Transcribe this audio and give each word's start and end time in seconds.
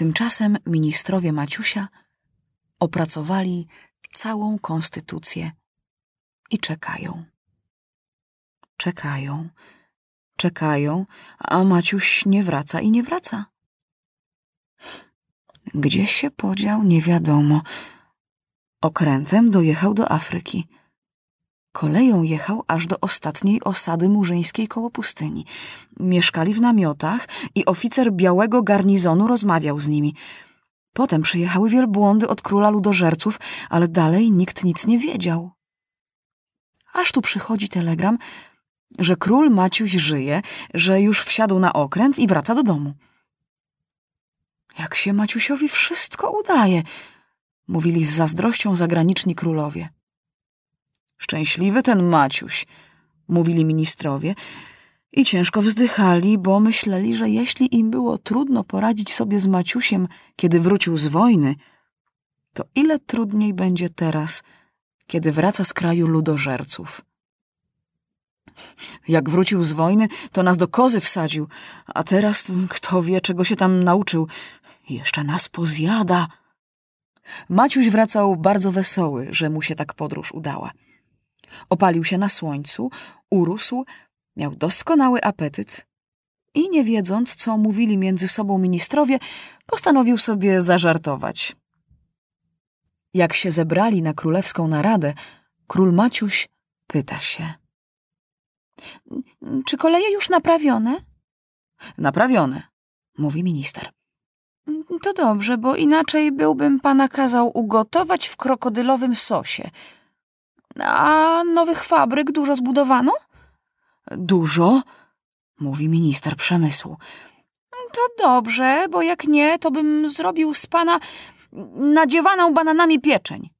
Tymczasem 0.00 0.58
ministrowie 0.66 1.32
Maciusia 1.32 1.88
opracowali 2.78 3.66
całą 4.12 4.58
konstytucję 4.58 5.52
i 6.50 6.58
czekają. 6.58 7.24
Czekają, 8.76 9.48
czekają, 10.36 11.06
a 11.38 11.64
Maciuś 11.64 12.26
nie 12.26 12.42
wraca 12.42 12.80
i 12.80 12.90
nie 12.90 13.02
wraca. 13.02 13.46
Gdzie 15.74 16.06
się 16.06 16.30
podział, 16.30 16.82
nie 16.82 17.00
wiadomo. 17.00 17.62
Okrętem 18.80 19.50
dojechał 19.50 19.94
do 19.94 20.12
Afryki. 20.12 20.68
Koleją 21.80 22.22
jechał 22.22 22.64
aż 22.68 22.86
do 22.86 23.00
ostatniej 23.00 23.60
osady 23.64 24.08
murzyńskiej 24.08 24.68
koło 24.68 24.90
pustyni. 24.90 25.46
Mieszkali 26.00 26.54
w 26.54 26.60
namiotach 26.60 27.28
i 27.54 27.64
oficer 27.66 28.12
białego 28.12 28.62
garnizonu 28.62 29.26
rozmawiał 29.26 29.80
z 29.80 29.88
nimi. 29.88 30.14
Potem 30.92 31.22
przyjechały 31.22 31.70
wielbłądy 31.70 32.28
od 32.28 32.42
króla 32.42 32.70
ludożerców, 32.70 33.40
ale 33.70 33.88
dalej 33.88 34.30
nikt 34.30 34.64
nic 34.64 34.86
nie 34.86 34.98
wiedział. 34.98 35.50
Aż 36.92 37.12
tu 37.12 37.20
przychodzi 37.20 37.68
telegram, 37.68 38.18
że 38.98 39.16
król 39.16 39.50
Maciuś 39.50 39.90
żyje, 39.90 40.42
że 40.74 41.00
już 41.00 41.22
wsiadł 41.22 41.58
na 41.58 41.72
okręt 41.72 42.18
i 42.18 42.26
wraca 42.26 42.54
do 42.54 42.62
domu. 42.62 42.94
Jak 44.78 44.94
się 44.94 45.12
Maciusiowi 45.12 45.68
wszystko 45.68 46.30
udaje, 46.30 46.82
mówili 47.68 48.04
z 48.04 48.10
zazdrością 48.10 48.76
zagraniczni 48.76 49.34
królowie. 49.34 49.99
Szczęśliwy 51.20 51.82
ten 51.82 52.02
Maciuś, 52.02 52.66
mówili 53.28 53.64
ministrowie 53.64 54.34
i 55.12 55.24
ciężko 55.24 55.62
wzdychali, 55.62 56.38
bo 56.38 56.60
myśleli, 56.60 57.14
że 57.14 57.28
jeśli 57.28 57.76
im 57.76 57.90
było 57.90 58.18
trudno 58.18 58.64
poradzić 58.64 59.14
sobie 59.14 59.38
z 59.38 59.46
Maciusiem, 59.46 60.08
kiedy 60.36 60.60
wrócił 60.60 60.96
z 60.96 61.06
wojny, 61.06 61.54
to 62.52 62.64
ile 62.74 62.98
trudniej 62.98 63.54
będzie 63.54 63.88
teraz, 63.88 64.42
kiedy 65.06 65.32
wraca 65.32 65.64
z 65.64 65.72
kraju 65.72 66.06
ludożerców. 66.06 67.00
Jak 69.08 69.30
wrócił 69.30 69.62
z 69.62 69.72
wojny, 69.72 70.08
to 70.32 70.42
nas 70.42 70.58
do 70.58 70.68
kozy 70.68 71.00
wsadził, 71.00 71.48
a 71.86 72.02
teraz 72.02 72.52
kto 72.68 73.02
wie, 73.02 73.20
czego 73.20 73.44
się 73.44 73.56
tam 73.56 73.84
nauczył. 73.84 74.28
Jeszcze 74.90 75.24
nas 75.24 75.48
pozjada. 75.48 76.26
Maciuś 77.48 77.88
wracał 77.88 78.36
bardzo 78.36 78.72
wesoły, 78.72 79.26
że 79.30 79.50
mu 79.50 79.62
się 79.62 79.74
tak 79.74 79.94
podróż 79.94 80.32
udała. 80.32 80.70
Opalił 81.70 82.04
się 82.04 82.18
na 82.18 82.28
słońcu, 82.28 82.90
urósł, 83.30 83.84
miał 84.36 84.54
doskonały 84.54 85.22
apetyt 85.22 85.86
i 86.54 86.70
nie 86.70 86.84
wiedząc, 86.84 87.34
co 87.34 87.56
mówili 87.56 87.98
między 87.98 88.28
sobą 88.28 88.58
ministrowie, 88.58 89.18
postanowił 89.66 90.18
sobie 90.18 90.60
zażartować. 90.60 91.56
Jak 93.14 93.34
się 93.34 93.50
zebrali 93.50 94.02
na 94.02 94.14
królewską 94.14 94.68
naradę, 94.68 95.14
król 95.66 95.92
Maciuś 95.92 96.48
pyta 96.86 97.18
się. 97.20 97.54
Czy 99.66 99.76
koleje 99.76 100.12
już 100.12 100.28
naprawione? 100.28 101.00
Naprawione, 101.98 102.62
mówi 103.18 103.44
minister. 103.44 103.90
To 105.02 105.12
dobrze, 105.12 105.58
bo 105.58 105.76
inaczej 105.76 106.32
byłbym 106.32 106.80
pana 106.80 107.08
kazał 107.08 107.58
ugotować 107.58 108.26
w 108.26 108.36
krokodylowym 108.36 109.14
sosie. 109.14 109.70
A 110.78 111.42
nowych 111.44 111.84
fabryk 111.84 112.32
dużo 112.32 112.56
zbudowano? 112.56 113.12
Dużo, 114.10 114.82
mówi 115.60 115.88
minister 115.88 116.36
przemysłu. 116.36 116.96
To 117.92 118.24
dobrze, 118.24 118.86
bo 118.90 119.02
jak 119.02 119.24
nie, 119.24 119.58
to 119.58 119.70
bym 119.70 120.10
zrobił 120.10 120.54
z 120.54 120.66
pana 120.66 121.00
nadziewaną 121.74 122.54
bananami 122.54 123.00
pieczeń. 123.00 123.50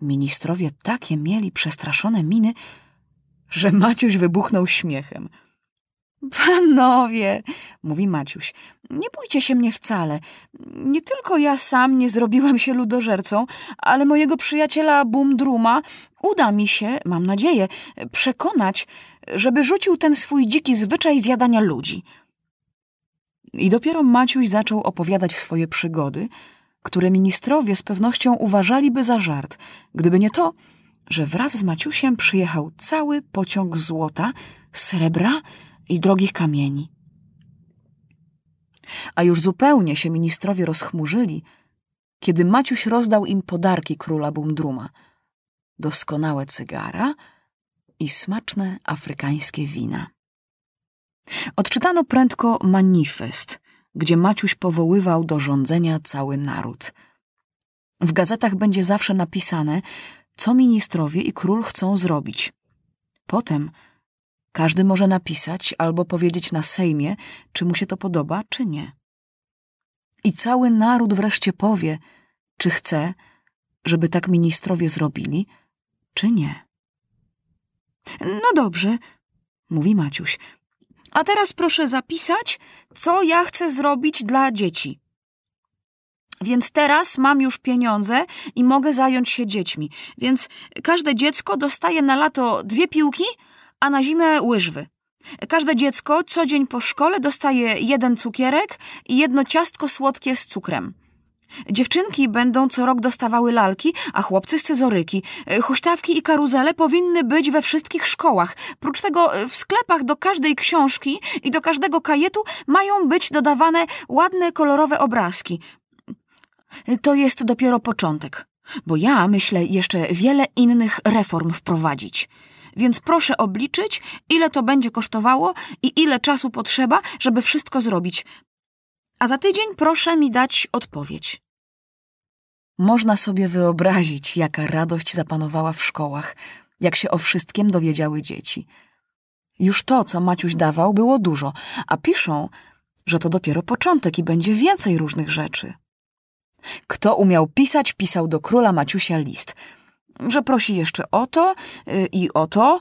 Ministrowie 0.00 0.70
takie 0.82 1.16
mieli 1.16 1.52
przestraszone 1.52 2.22
miny, 2.22 2.52
że 3.50 3.72
Maciuś 3.72 4.16
wybuchnął 4.16 4.66
śmiechem. 4.66 5.28
Panowie, 6.36 7.42
mówi 7.82 8.08
Maciuś, 8.08 8.54
nie 8.90 9.08
bójcie 9.16 9.40
się 9.40 9.54
mnie 9.54 9.72
wcale. 9.72 10.20
Nie 10.74 11.00
tylko 11.00 11.38
ja 11.38 11.56
sam 11.56 11.98
nie 11.98 12.10
zrobiłem 12.10 12.58
się 12.58 12.74
ludożercą, 12.74 13.46
ale 13.78 14.04
mojego 14.04 14.36
przyjaciela 14.36 15.04
Bumdruma 15.04 15.82
uda 16.22 16.52
mi 16.52 16.68
się, 16.68 16.98
mam 17.04 17.26
nadzieję, 17.26 17.68
przekonać, 18.12 18.86
żeby 19.34 19.64
rzucił 19.64 19.96
ten 19.96 20.14
swój 20.14 20.46
dziki 20.46 20.74
zwyczaj 20.74 21.20
zjadania 21.20 21.60
ludzi. 21.60 22.02
I 23.52 23.70
dopiero 23.70 24.02
Maciuś 24.02 24.48
zaczął 24.48 24.80
opowiadać 24.80 25.32
swoje 25.32 25.68
przygody, 25.68 26.28
które 26.82 27.10
ministrowie 27.10 27.76
z 27.76 27.82
pewnością 27.82 28.34
uważaliby 28.34 29.04
za 29.04 29.18
żart, 29.18 29.58
gdyby 29.94 30.18
nie 30.18 30.30
to, 30.30 30.52
że 31.10 31.26
wraz 31.26 31.56
z 31.56 31.62
Maciusiem 31.62 32.16
przyjechał 32.16 32.70
cały 32.76 33.22
pociąg 33.22 33.76
złota, 33.76 34.32
srebra 34.72 35.40
i 35.90 36.00
drogich 36.00 36.32
kamieni. 36.32 36.92
A 39.14 39.22
już 39.22 39.40
zupełnie 39.40 39.96
się 39.96 40.10
ministrowie 40.10 40.64
rozchmurzyli, 40.64 41.42
kiedy 42.18 42.44
Maciuś 42.44 42.86
rozdał 42.86 43.26
im 43.26 43.42
podarki 43.42 43.96
króla 43.96 44.32
Bumdruma. 44.32 44.88
Doskonałe 45.78 46.46
cygara 46.46 47.14
i 47.98 48.08
smaczne 48.08 48.78
afrykańskie 48.84 49.66
wina. 49.66 50.06
Odczytano 51.56 52.04
prędko 52.04 52.58
manifest, 52.62 53.60
gdzie 53.94 54.16
Maciuś 54.16 54.54
powoływał 54.54 55.24
do 55.24 55.40
rządzenia 55.40 55.98
cały 56.04 56.36
naród. 56.36 56.92
W 58.00 58.12
gazetach 58.12 58.54
będzie 58.54 58.84
zawsze 58.84 59.14
napisane, 59.14 59.82
co 60.36 60.54
ministrowie 60.54 61.22
i 61.22 61.32
król 61.32 61.62
chcą 61.62 61.96
zrobić. 61.96 62.52
Potem 63.26 63.70
każdy 64.52 64.84
może 64.84 65.06
napisać 65.06 65.74
albo 65.78 66.04
powiedzieć 66.04 66.52
na 66.52 66.62
Sejmie, 66.62 67.16
czy 67.52 67.64
mu 67.64 67.74
się 67.74 67.86
to 67.86 67.96
podoba, 67.96 68.42
czy 68.48 68.66
nie. 68.66 68.92
I 70.24 70.32
cały 70.32 70.70
naród 70.70 71.14
wreszcie 71.14 71.52
powie, 71.52 71.98
czy 72.56 72.70
chce, 72.70 73.14
żeby 73.84 74.08
tak 74.08 74.28
ministrowie 74.28 74.88
zrobili, 74.88 75.46
czy 76.14 76.30
nie. 76.30 76.66
No 78.20 78.50
dobrze, 78.54 78.98
mówi 79.70 79.94
Maciuś. 79.94 80.38
A 81.10 81.24
teraz 81.24 81.52
proszę 81.52 81.88
zapisać, 81.88 82.60
co 82.94 83.22
ja 83.22 83.44
chcę 83.44 83.70
zrobić 83.70 84.24
dla 84.24 84.52
dzieci. 84.52 85.00
Więc 86.40 86.70
teraz 86.70 87.18
mam 87.18 87.40
już 87.40 87.58
pieniądze 87.58 88.24
i 88.54 88.64
mogę 88.64 88.92
zająć 88.92 89.28
się 89.28 89.46
dziećmi. 89.46 89.90
Więc 90.18 90.48
każde 90.82 91.14
dziecko 91.14 91.56
dostaje 91.56 92.02
na 92.02 92.16
lato 92.16 92.62
dwie 92.64 92.88
piłki, 92.88 93.24
a 93.80 93.90
na 93.90 94.02
zimę 94.02 94.42
łyżwy. 94.42 94.86
Każde 95.48 95.76
dziecko 95.76 96.24
co 96.24 96.46
dzień 96.46 96.66
po 96.66 96.80
szkole 96.80 97.20
dostaje 97.20 97.74
jeden 97.78 98.16
cukierek 98.16 98.78
i 99.08 99.16
jedno 99.16 99.44
ciastko 99.44 99.88
słodkie 99.88 100.36
z 100.36 100.46
cukrem. 100.46 100.94
Dziewczynki 101.70 102.28
będą 102.28 102.68
co 102.68 102.86
rok 102.86 103.00
dostawały 103.00 103.52
lalki, 103.52 103.94
a 104.12 104.22
chłopcy 104.22 104.58
scyzoryki. 104.58 105.22
Huśtawki 105.62 106.18
i 106.18 106.22
karuzele 106.22 106.74
powinny 106.74 107.24
być 107.24 107.50
we 107.50 107.62
wszystkich 107.62 108.06
szkołach. 108.06 108.56
Prócz 108.80 109.00
tego 109.00 109.30
w 109.48 109.56
sklepach 109.56 110.04
do 110.04 110.16
każdej 110.16 110.56
książki 110.56 111.20
i 111.42 111.50
do 111.50 111.60
każdego 111.60 112.00
kajetu 112.00 112.42
mają 112.66 113.08
być 113.08 113.30
dodawane 113.30 113.86
ładne, 114.08 114.52
kolorowe 114.52 114.98
obrazki. 114.98 115.60
To 117.02 117.14
jest 117.14 117.44
dopiero 117.44 117.80
początek, 117.80 118.46
bo 118.86 118.96
ja 118.96 119.28
myślę 119.28 119.64
jeszcze 119.64 120.06
wiele 120.10 120.46
innych 120.56 121.00
reform 121.04 121.52
wprowadzić. 121.52 122.28
Więc 122.76 123.00
proszę 123.00 123.36
obliczyć, 123.36 124.02
ile 124.28 124.50
to 124.50 124.62
będzie 124.62 124.90
kosztowało 124.90 125.54
i 125.82 126.00
ile 126.00 126.20
czasu 126.20 126.50
potrzeba, 126.50 127.00
żeby 127.20 127.42
wszystko 127.42 127.80
zrobić. 127.80 128.26
A 129.18 129.28
za 129.28 129.38
tydzień 129.38 129.74
proszę 129.76 130.16
mi 130.16 130.30
dać 130.30 130.68
odpowiedź. 130.72 131.42
Można 132.78 133.16
sobie 133.16 133.48
wyobrazić, 133.48 134.36
jaka 134.36 134.66
radość 134.66 135.14
zapanowała 135.14 135.72
w 135.72 135.84
szkołach, 135.84 136.36
jak 136.80 136.96
się 136.96 137.10
o 137.10 137.18
wszystkim 137.18 137.70
dowiedziały 137.70 138.22
dzieci. 138.22 138.66
Już 139.58 139.82
to, 139.82 140.04
co 140.04 140.20
Maciuś 140.20 140.54
dawał, 140.54 140.94
było 140.94 141.18
dużo, 141.18 141.52
a 141.86 141.96
piszą, 141.96 142.48
że 143.06 143.18
to 143.18 143.28
dopiero 143.28 143.62
początek 143.62 144.18
i 144.18 144.24
będzie 144.24 144.54
więcej 144.54 144.98
różnych 144.98 145.30
rzeczy. 145.30 145.74
Kto 146.86 147.16
umiał 147.16 147.46
pisać, 147.46 147.92
pisał 147.92 148.28
do 148.28 148.40
króla 148.40 148.72
Maciusia 148.72 149.18
list, 149.18 149.54
że 150.26 150.42
prosi 150.42 150.76
jeszcze 150.76 151.10
o 151.10 151.26
to 151.26 151.54
yy, 151.86 152.06
i 152.12 152.32
o 152.32 152.46
to. 152.46 152.80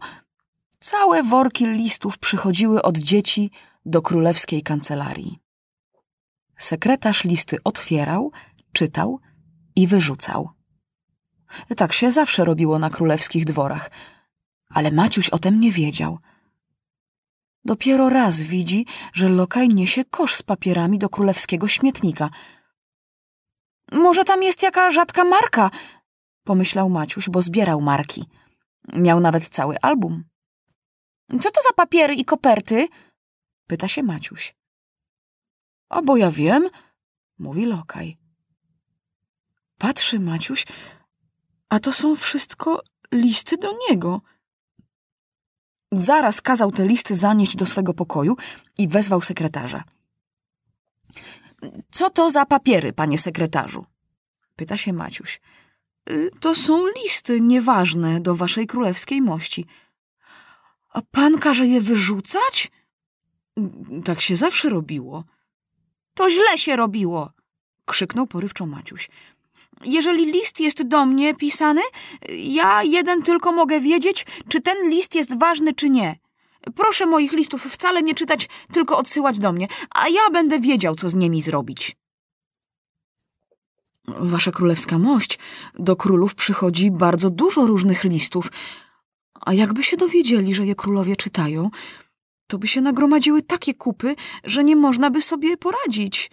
Całe 0.80 1.24
worki 1.24 1.68
listów 1.68 2.18
przychodziły 2.18 2.82
od 2.82 2.98
dzieci 2.98 3.52
do 3.86 4.02
królewskiej 4.02 4.64
kancelarii. 4.64 5.40
Sekretarz 6.58 7.24
listy 7.24 7.58
otwierał, 7.64 8.32
czytał 8.74 9.20
i 9.76 9.88
wyrzucał. 9.88 10.50
Tak 11.78 11.94
się 11.94 12.12
zawsze 12.12 12.46
robiło 12.46 12.80
na 12.80 12.90
królewskich 12.90 13.46
dworach, 13.46 13.92
ale 14.70 14.92
Maciuś 14.92 15.30
o 15.30 15.40
tym 15.40 15.60
nie 15.60 15.72
wiedział. 15.72 16.20
Dopiero 17.66 18.10
raz 18.10 18.42
widzi, 18.42 18.86
że 19.14 19.30
lokaj 19.30 19.70
niesie 19.70 20.06
kosz 20.06 20.36
z 20.36 20.44
papierami 20.44 21.00
do 21.00 21.10
królewskiego 21.10 21.68
śmietnika. 21.68 22.30
Może 23.92 24.24
tam 24.24 24.44
jest 24.44 24.64
jaka 24.64 24.92
rzadka 24.92 25.24
marka, 25.24 25.72
pomyślał 26.44 26.90
Maciuś, 26.90 27.30
bo 27.30 27.42
zbierał 27.42 27.82
marki. 27.82 28.26
Miał 28.94 29.20
nawet 29.20 29.50
cały 29.50 29.80
album. 29.82 30.24
Co 31.30 31.52
to 31.52 31.62
za 31.68 31.74
papiery 31.76 32.14
i 32.14 32.26
koperty? 32.26 32.88
pyta 33.68 33.88
się 33.88 34.04
Maciuś. 34.04 34.56
A 35.90 36.02
bo 36.02 36.18
ja 36.18 36.32
wiem, 36.32 36.70
mówi 37.40 37.66
lokaj. 37.66 38.18
Patrzy 39.78 40.20
Maciuś, 40.20 40.66
a 41.70 41.80
to 41.80 41.94
są 41.94 42.16
wszystko 42.16 42.84
listy 43.12 43.58
do 43.58 43.74
niego. 43.90 44.22
Zaraz 45.92 46.42
kazał 46.42 46.72
te 46.72 46.86
listy 46.86 47.16
zanieść 47.16 47.56
do 47.56 47.66
swego 47.66 47.94
pokoju 47.94 48.38
i 48.78 48.88
wezwał 48.88 49.22
sekretarza. 49.22 49.84
Co 51.92 52.10
to 52.10 52.30
za 52.30 52.46
papiery, 52.46 52.94
panie 52.94 53.18
sekretarzu? 53.18 53.86
Pyta 54.56 54.78
się 54.78 54.94
Maciuś. 54.94 55.42
Y, 56.10 56.32
to 56.40 56.56
są 56.56 56.88
listy 56.88 57.42
nieważne 57.42 58.20
do 58.20 58.36
waszej 58.36 58.68
królewskiej 58.68 59.22
mości. 59.22 59.66
A 60.90 61.02
pan 61.12 61.40
każe 61.40 61.68
je 61.68 61.82
wyrzucać? 61.82 62.72
Tak 64.06 64.22
się 64.22 64.36
zawsze 64.36 64.70
robiło. 64.70 65.24
To 66.14 66.30
źle 66.30 66.58
się 66.58 66.76
robiło, 66.76 67.32
krzyknął 67.86 68.28
porywczo 68.28 68.66
Maciuś. 68.66 69.10
Jeżeli 69.86 70.26
list 70.26 70.60
jest 70.60 70.84
do 70.84 71.06
mnie 71.06 71.36
pisany, 71.36 71.82
ja 72.30 72.84
jeden 72.84 73.24
tylko 73.24 73.52
mogę 73.52 73.80
wiedzieć, 73.80 74.26
czy 74.50 74.62
ten 74.62 74.90
list 74.90 75.16
jest 75.16 75.40
ważny, 75.40 75.74
czy 75.74 75.90
nie. 75.90 76.20
Proszę 76.76 77.06
moich 77.06 77.34
listów 77.34 77.64
wcale 77.64 78.02
nie 78.02 78.16
czytać, 78.16 78.50
tylko 78.74 78.98
odsyłać 78.98 79.40
do 79.40 79.52
mnie, 79.52 79.68
a 79.90 80.10
ja 80.10 80.30
będę 80.32 80.60
wiedział, 80.60 80.96
co 80.96 81.10
z 81.10 81.16
nimi 81.16 81.42
zrobić. 81.42 81.96
Wasza 84.08 84.52
królewska 84.52 84.98
mość, 84.98 85.40
do 85.80 85.96
królów 85.96 86.36
przychodzi 86.36 86.92
bardzo 86.92 87.30
dużo 87.30 87.66
różnych 87.66 88.04
listów, 88.04 88.52
a 89.42 89.54
jakby 89.54 89.84
się 89.84 89.98
dowiedzieli, 89.98 90.54
że 90.54 90.66
je 90.66 90.76
królowie 90.76 91.16
czytają, 91.16 91.70
to 92.48 92.58
by 92.58 92.68
się 92.68 92.82
nagromadziły 92.82 93.42
takie 93.42 93.74
kupy, 93.74 94.16
że 94.44 94.64
nie 94.64 94.76
można 94.76 95.10
by 95.10 95.22
sobie 95.22 95.58
poradzić. 95.58 96.32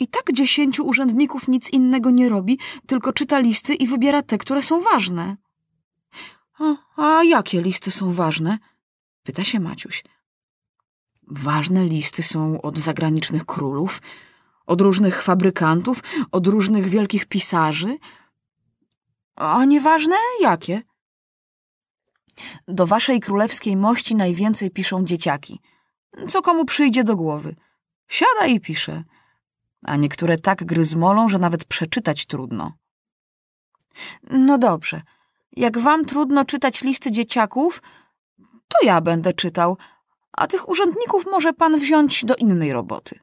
I 0.00 0.08
tak 0.08 0.32
dziesięciu 0.32 0.86
urzędników 0.86 1.48
nic 1.48 1.70
innego 1.70 2.10
nie 2.10 2.28
robi, 2.28 2.58
tylko 2.86 3.12
czyta 3.12 3.38
listy 3.38 3.74
i 3.74 3.86
wybiera 3.86 4.22
te, 4.22 4.38
które 4.38 4.62
są 4.62 4.80
ważne. 4.80 5.36
A, 6.58 6.76
a 6.96 7.24
jakie 7.24 7.62
listy 7.62 7.90
są 7.90 8.12
ważne? 8.12 8.58
Pyta 9.22 9.44
się 9.44 9.60
Maciuś. 9.60 10.04
Ważne 11.26 11.84
listy 11.84 12.22
są 12.22 12.62
od 12.62 12.78
zagranicznych 12.78 13.44
królów, 13.44 14.02
od 14.66 14.80
różnych 14.80 15.22
fabrykantów, 15.22 16.02
od 16.32 16.46
różnych 16.46 16.88
wielkich 16.88 17.26
pisarzy. 17.26 17.98
A 19.36 19.64
nieważne 19.64 20.16
jakie? 20.40 20.82
Do 22.68 22.86
waszej 22.86 23.20
królewskiej 23.20 23.76
mości 23.76 24.16
najwięcej 24.16 24.70
piszą 24.70 25.04
dzieciaki. 25.04 25.60
Co 26.28 26.42
komu 26.42 26.64
przyjdzie 26.64 27.04
do 27.04 27.16
głowy. 27.16 27.56
Siada 28.08 28.46
i 28.46 28.60
pisze. 28.60 29.04
A 29.84 29.96
niektóre 29.96 30.38
tak 30.38 30.64
gryzmolą, 30.64 31.28
że 31.28 31.38
nawet 31.38 31.64
przeczytać 31.64 32.26
trudno. 32.26 32.72
No 34.30 34.58
dobrze. 34.58 35.02
Jak 35.52 35.78
wam 35.78 36.04
trudno 36.04 36.44
czytać 36.44 36.82
listy 36.82 37.12
dzieciaków, 37.12 37.82
to 38.68 38.86
ja 38.86 39.00
będę 39.00 39.32
czytał, 39.32 39.76
a 40.32 40.46
tych 40.46 40.68
urzędników 40.68 41.26
może 41.26 41.52
pan 41.52 41.80
wziąć 41.80 42.24
do 42.24 42.34
innej 42.34 42.72
roboty. 42.72 43.20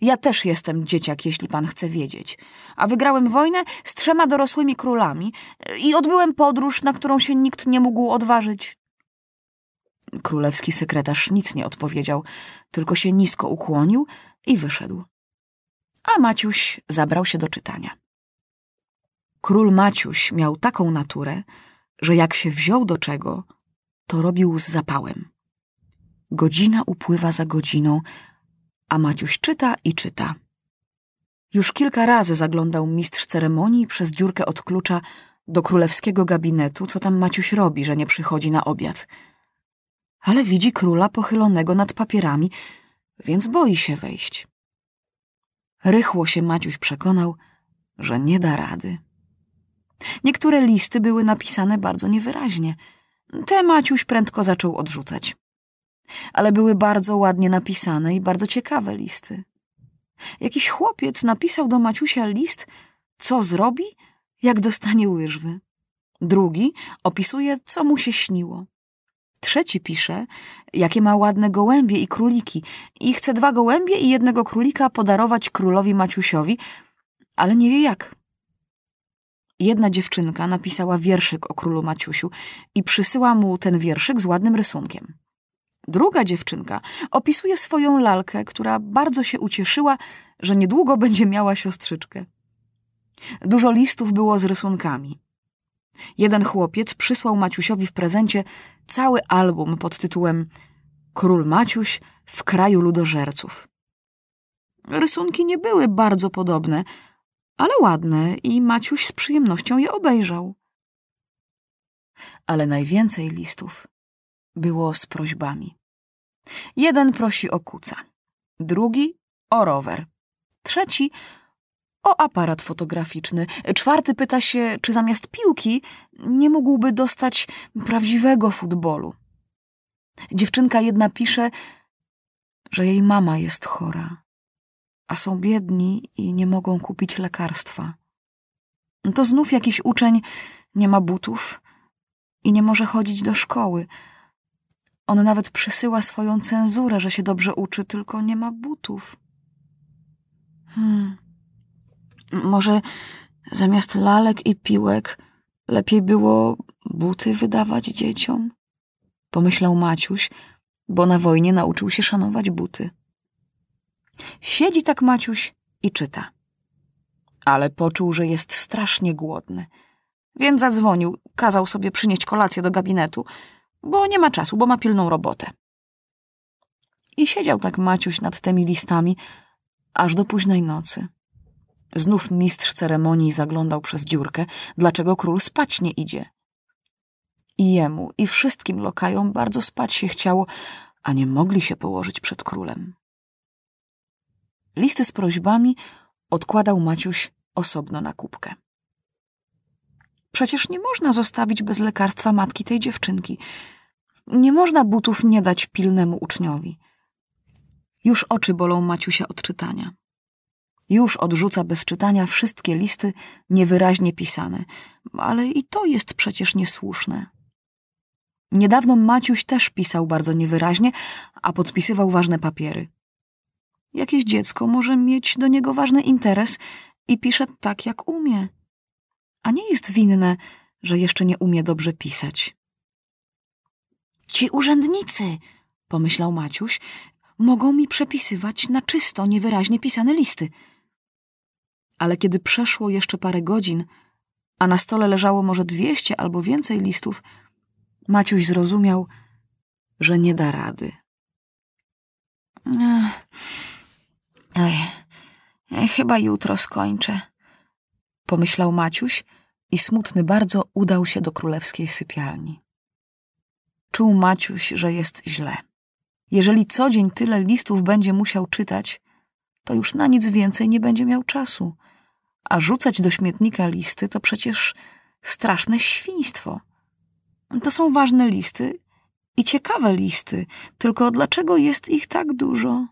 Ja 0.00 0.16
też 0.16 0.44
jestem 0.44 0.84
dzieciak, 0.84 1.26
jeśli 1.26 1.48
pan 1.48 1.66
chce 1.66 1.88
wiedzieć. 1.88 2.38
A 2.76 2.86
wygrałem 2.86 3.28
wojnę 3.28 3.64
z 3.84 3.94
trzema 3.94 4.26
dorosłymi 4.26 4.76
królami 4.76 5.32
i 5.78 5.94
odbyłem 5.94 6.34
podróż, 6.34 6.82
na 6.82 6.92
którą 6.92 7.18
się 7.18 7.34
nikt 7.34 7.66
nie 7.66 7.80
mógł 7.80 8.10
odważyć. 8.10 8.78
Królewski 10.22 10.72
sekretarz 10.72 11.30
nic 11.30 11.54
nie 11.54 11.66
odpowiedział, 11.66 12.24
tylko 12.70 12.94
się 12.94 13.12
nisko 13.12 13.48
ukłonił 13.48 14.06
i 14.46 14.56
wyszedł. 14.56 15.04
A 16.02 16.20
Maciuś 16.20 16.80
zabrał 16.88 17.24
się 17.24 17.38
do 17.38 17.48
czytania. 17.48 17.96
Król 19.40 19.72
Maciuś 19.72 20.32
miał 20.32 20.56
taką 20.56 20.90
naturę, 20.90 21.42
że 22.02 22.16
jak 22.16 22.34
się 22.34 22.50
wziął 22.50 22.84
do 22.84 22.98
czego, 22.98 23.44
to 24.06 24.22
robił 24.22 24.58
z 24.58 24.68
zapałem. 24.68 25.28
Godzina 26.30 26.82
upływa 26.86 27.32
za 27.32 27.46
godziną, 27.46 28.00
a 28.90 28.98
Maciuś 28.98 29.40
czyta 29.40 29.74
i 29.84 29.94
czyta. 29.94 30.34
Już 31.54 31.72
kilka 31.72 32.06
razy 32.06 32.34
zaglądał 32.34 32.86
mistrz 32.86 33.26
ceremonii 33.26 33.86
przez 33.86 34.10
dziurkę 34.10 34.46
od 34.46 34.62
klucza 34.62 35.00
do 35.48 35.62
królewskiego 35.62 36.24
gabinetu, 36.24 36.86
co 36.86 37.00
tam 37.00 37.18
Maciuś 37.18 37.52
robi, 37.52 37.84
że 37.84 37.96
nie 37.96 38.06
przychodzi 38.06 38.50
na 38.50 38.64
obiad. 38.64 39.06
Ale 40.20 40.44
widzi 40.44 40.72
króla 40.72 41.08
pochylonego 41.08 41.74
nad 41.74 41.92
papierami, 41.92 42.50
więc 43.24 43.46
boi 43.46 43.76
się 43.76 43.96
wejść. 43.96 44.46
Rychło 45.84 46.26
się 46.26 46.42
Maciuś 46.42 46.78
przekonał, 46.78 47.36
że 47.98 48.20
nie 48.20 48.38
da 48.38 48.56
rady. 48.56 48.98
Niektóre 50.24 50.66
listy 50.66 51.00
były 51.00 51.24
napisane 51.24 51.78
bardzo 51.78 52.08
niewyraźnie. 52.08 52.74
Te 53.46 53.62
Maciuś 53.62 54.04
prędko 54.04 54.44
zaczął 54.44 54.76
odrzucać 54.76 55.36
ale 56.32 56.52
były 56.52 56.74
bardzo 56.74 57.16
ładnie 57.16 57.50
napisane 57.50 58.14
i 58.14 58.20
bardzo 58.20 58.46
ciekawe 58.46 58.96
listy. 58.96 59.44
Jakiś 60.40 60.68
chłopiec 60.68 61.22
napisał 61.22 61.68
do 61.68 61.78
Maciusia 61.78 62.26
list, 62.26 62.66
co 63.18 63.42
zrobi, 63.42 63.84
jak 64.42 64.60
dostanie 64.60 65.08
łyżwy. 65.08 65.60
Drugi 66.20 66.72
opisuje, 67.04 67.56
co 67.64 67.84
mu 67.84 67.96
się 67.96 68.12
śniło. 68.12 68.64
Trzeci 69.40 69.80
pisze, 69.80 70.26
jakie 70.72 71.02
ma 71.02 71.16
ładne 71.16 71.50
gołębie 71.50 71.98
i 71.98 72.08
króliki 72.08 72.62
i 73.00 73.14
chce 73.14 73.34
dwa 73.34 73.52
gołębie 73.52 73.96
i 73.96 74.08
jednego 74.08 74.44
królika 74.44 74.90
podarować 74.90 75.50
królowi 75.50 75.94
Maciusiowi, 75.94 76.58
ale 77.36 77.56
nie 77.56 77.70
wie 77.70 77.82
jak. 77.82 78.14
Jedna 79.60 79.90
dziewczynka 79.90 80.46
napisała 80.46 80.98
wierszyk 80.98 81.50
o 81.50 81.54
królu 81.54 81.82
Maciusiu 81.82 82.30
i 82.74 82.82
przysyła 82.82 83.34
mu 83.34 83.58
ten 83.58 83.78
wierszyk 83.78 84.20
z 84.20 84.26
ładnym 84.26 84.54
rysunkiem. 84.54 85.14
Druga 85.90 86.24
dziewczynka 86.24 86.80
opisuje 87.10 87.56
swoją 87.56 87.98
lalkę, 87.98 88.44
która 88.44 88.78
bardzo 88.78 89.22
się 89.22 89.40
ucieszyła, 89.40 89.96
że 90.40 90.56
niedługo 90.56 90.96
będzie 90.96 91.26
miała 91.26 91.54
siostrzyczkę. 91.54 92.24
Dużo 93.40 93.72
listów 93.72 94.12
było 94.12 94.38
z 94.38 94.44
rysunkami. 94.44 95.18
Jeden 96.18 96.44
chłopiec 96.44 96.94
przysłał 96.94 97.36
Maciusiowi 97.36 97.86
w 97.86 97.92
prezencie 97.92 98.44
cały 98.86 99.20
album 99.28 99.78
pod 99.78 99.98
tytułem 99.98 100.48
Król 101.14 101.46
Maciuś 101.46 102.00
w 102.24 102.44
kraju 102.44 102.80
ludożerców. 102.80 103.68
Rysunki 104.88 105.44
nie 105.44 105.58
były 105.58 105.88
bardzo 105.88 106.30
podobne, 106.30 106.84
ale 107.56 107.72
ładne 107.80 108.34
i 108.34 108.60
Maciuś 108.60 109.06
z 109.06 109.12
przyjemnością 109.12 109.78
je 109.78 109.92
obejrzał. 109.92 110.54
Ale 112.46 112.66
najwięcej 112.66 113.28
listów 113.28 113.86
było 114.56 114.94
z 114.94 115.06
prośbami. 115.06 115.79
Jeden 116.76 117.12
prosi 117.12 117.50
o 117.50 117.60
kuca, 117.60 117.96
drugi 118.60 119.14
o 119.50 119.64
rower, 119.64 120.06
trzeci 120.62 121.10
o 122.02 122.20
aparat 122.20 122.62
fotograficzny, 122.62 123.46
czwarty 123.76 124.14
pyta 124.14 124.40
się, 124.40 124.76
czy 124.82 124.92
zamiast 124.92 125.28
piłki 125.28 125.82
nie 126.12 126.50
mógłby 126.50 126.92
dostać 126.92 127.48
prawdziwego 127.86 128.50
futbolu. 128.50 129.14
Dziewczynka 130.32 130.80
jedna 130.80 131.10
pisze, 131.10 131.50
że 132.70 132.86
jej 132.86 133.02
mama 133.02 133.38
jest 133.38 133.64
chora, 133.64 134.22
a 135.08 135.14
są 135.14 135.38
biedni 135.38 136.10
i 136.16 136.32
nie 136.34 136.46
mogą 136.46 136.80
kupić 136.80 137.18
lekarstwa. 137.18 137.94
To 139.14 139.24
znów 139.24 139.52
jakiś 139.52 139.80
uczeń 139.84 140.20
nie 140.74 140.88
ma 140.88 141.00
butów 141.00 141.60
i 142.44 142.52
nie 142.52 142.62
może 142.62 142.86
chodzić 142.86 143.22
do 143.22 143.34
szkoły– 143.34 143.86
on 145.10 145.22
nawet 145.22 145.50
przysyła 145.50 146.02
swoją 146.02 146.40
cenzurę, 146.40 147.00
że 147.00 147.10
się 147.10 147.22
dobrze 147.22 147.54
uczy, 147.54 147.84
tylko 147.84 148.20
nie 148.20 148.36
ma 148.36 148.52
butów. 148.52 149.16
Hmm. 150.68 151.16
Może 152.32 152.80
zamiast 153.52 153.94
lalek 153.94 154.46
i 154.46 154.56
piłek 154.56 155.18
lepiej 155.68 156.02
było 156.02 156.56
buty 156.90 157.34
wydawać 157.34 157.84
dzieciom? 157.84 158.50
Pomyślał 159.30 159.74
Maciuś, 159.74 160.30
bo 160.88 161.06
na 161.06 161.18
wojnie 161.18 161.52
nauczył 161.52 161.90
się 161.90 162.02
szanować 162.02 162.50
buty. 162.50 162.90
Siedzi 164.40 164.82
tak 164.82 165.02
Maciuś 165.02 165.54
i 165.82 165.90
czyta. 165.90 166.30
Ale 167.44 167.70
poczuł, 167.70 168.12
że 168.12 168.26
jest 168.26 168.52
strasznie 168.52 169.14
głodny. 169.14 169.66
Więc 170.36 170.60
zadzwonił, 170.60 171.16
kazał 171.36 171.66
sobie 171.66 171.90
przynieść 171.90 172.24
kolację 172.24 172.62
do 172.62 172.70
gabinetu– 172.70 173.24
bo 173.82 174.06
nie 174.06 174.18
ma 174.18 174.30
czasu, 174.30 174.56
bo 174.56 174.66
ma 174.66 174.78
pilną 174.78 175.10
robotę. 175.10 175.50
I 177.16 177.26
siedział 177.26 177.58
tak 177.58 177.78
Maciuś 177.78 178.20
nad 178.20 178.40
tymi 178.40 178.64
listami, 178.64 179.16
aż 179.94 180.14
do 180.14 180.24
późnej 180.24 180.62
nocy. 180.62 181.08
Znów 181.94 182.30
mistrz 182.30 182.72
ceremonii 182.72 183.32
zaglądał 183.32 183.80
przez 183.80 184.04
dziurkę, 184.04 184.46
dlaczego 184.78 185.16
król 185.16 185.40
spać 185.40 185.80
nie 185.80 185.90
idzie. 185.90 186.24
I 187.58 187.72
jemu, 187.72 188.10
i 188.18 188.26
wszystkim 188.26 188.78
lokajom 188.80 189.32
bardzo 189.32 189.62
spać 189.62 189.94
się 189.94 190.08
chciało, 190.08 190.46
a 191.02 191.12
nie 191.12 191.26
mogli 191.26 191.60
się 191.60 191.76
położyć 191.76 192.20
przed 192.20 192.44
królem. 192.44 192.94
Listy 194.76 195.04
z 195.04 195.12
prośbami 195.12 195.76
odkładał 196.30 196.80
Maciuś 196.80 197.32
osobno 197.54 198.00
na 198.00 198.12
kubkę. 198.12 198.54
Przecież 200.40 200.68
nie 200.68 200.78
można 200.78 201.12
zostawić 201.12 201.62
bez 201.62 201.78
lekarstwa 201.78 202.32
matki 202.32 202.64
tej 202.64 202.80
dziewczynki. 202.80 203.38
Nie 204.26 204.52
można 204.52 204.84
butów 204.84 205.24
nie 205.24 205.42
dać 205.42 205.66
pilnemu 205.66 206.18
uczniowi. 206.20 206.78
Już 208.04 208.24
oczy 208.24 208.54
bolą 208.54 208.80
Maciusia 208.80 209.28
od 209.28 209.42
czytania. 209.42 209.90
Już 210.88 211.16
odrzuca 211.16 211.64
bez 211.64 211.84
czytania 211.84 212.26
wszystkie 212.26 212.74
listy 212.74 213.12
niewyraźnie 213.50 214.12
pisane, 214.12 214.64
ale 215.12 215.46
i 215.46 215.64
to 215.64 215.84
jest 215.84 216.14
przecież 216.14 216.54
niesłuszne. 216.54 217.26
Niedawno 218.52 218.96
Maciuś 218.96 219.44
też 219.44 219.70
pisał 219.70 220.06
bardzo 220.06 220.32
niewyraźnie, 220.32 220.92
a 221.42 221.52
podpisywał 221.52 222.10
ważne 222.10 222.38
papiery. 222.38 222.88
Jakieś 223.94 224.24
dziecko 224.24 224.66
może 224.66 224.96
mieć 224.96 225.36
do 225.38 225.46
niego 225.46 225.74
ważny 225.74 226.02
interes 226.02 226.58
i 227.08 227.18
pisze 227.18 227.46
tak, 227.60 227.86
jak 227.86 228.08
umie. 228.08 228.48
A 229.42 229.50
nie 229.50 229.68
jest 229.70 229.92
winne, 229.92 230.36
że 230.82 230.98
jeszcze 230.98 231.24
nie 231.24 231.38
umie 231.38 231.62
dobrze 231.62 231.92
pisać. 231.92 232.56
Ci 234.26 234.50
urzędnicy, 234.50 235.38
pomyślał 235.88 236.32
Maciuś, 236.32 236.80
mogą 237.38 237.72
mi 237.72 237.88
przepisywać 237.88 238.68
na 238.68 238.82
czysto, 238.82 239.26
niewyraźnie 239.26 239.78
pisane 239.80 240.14
listy. 240.14 240.48
Ale 241.98 242.16
kiedy 242.16 242.38
przeszło 242.38 242.90
jeszcze 242.90 243.18
parę 243.18 243.42
godzin, 243.42 243.84
a 244.58 244.66
na 244.66 244.78
stole 244.78 245.08
leżało 245.08 245.42
może 245.42 245.64
dwieście 245.64 246.20
albo 246.20 246.42
więcej 246.42 246.80
listów, 246.80 247.22
Maciuś 248.08 248.46
zrozumiał, 248.46 249.06
że 250.00 250.18
nie 250.18 250.34
da 250.34 250.50
rady. 250.50 250.92
Ej, 255.70 255.88
chyba 255.88 256.18
jutro 256.18 256.56
skończę, 256.56 257.20
pomyślał 258.30 258.72
Maciuś 258.72 259.24
i 259.70 259.78
smutny 259.78 260.24
bardzo 260.24 260.64
udał 260.74 261.06
się 261.06 261.20
do 261.20 261.32
królewskiej 261.32 261.88
sypialni. 261.88 262.60
Czuł 263.92 264.14
Maciuś, 264.14 264.68
że 264.68 264.92
jest 264.92 265.22
źle. 265.26 265.56
Jeżeli 266.30 266.66
co 266.66 266.90
dzień 266.90 267.10
tyle 267.10 267.44
listów 267.44 267.82
będzie 267.82 268.12
musiał 268.12 268.46
czytać, 268.46 269.00
to 269.64 269.74
już 269.74 269.94
na 269.94 270.06
nic 270.06 270.28
więcej 270.28 270.68
nie 270.68 270.80
będzie 270.80 271.04
miał 271.06 271.22
czasu. 271.22 271.74
A 272.44 272.60
rzucać 272.60 273.00
do 273.00 273.10
śmietnika 273.10 273.66
listy 273.66 274.08
to 274.08 274.20
przecież 274.20 274.74
straszne 275.22 275.78
świństwo. 275.78 276.60
To 277.62 277.70
są 277.70 277.92
ważne 277.92 278.28
listy 278.28 278.78
i 279.36 279.44
ciekawe 279.44 279.94
listy, 279.94 280.46
tylko 280.78 281.10
dlaczego 281.10 281.56
jest 281.56 281.88
ich 281.88 282.06
tak 282.06 282.32
dużo? 282.32 282.86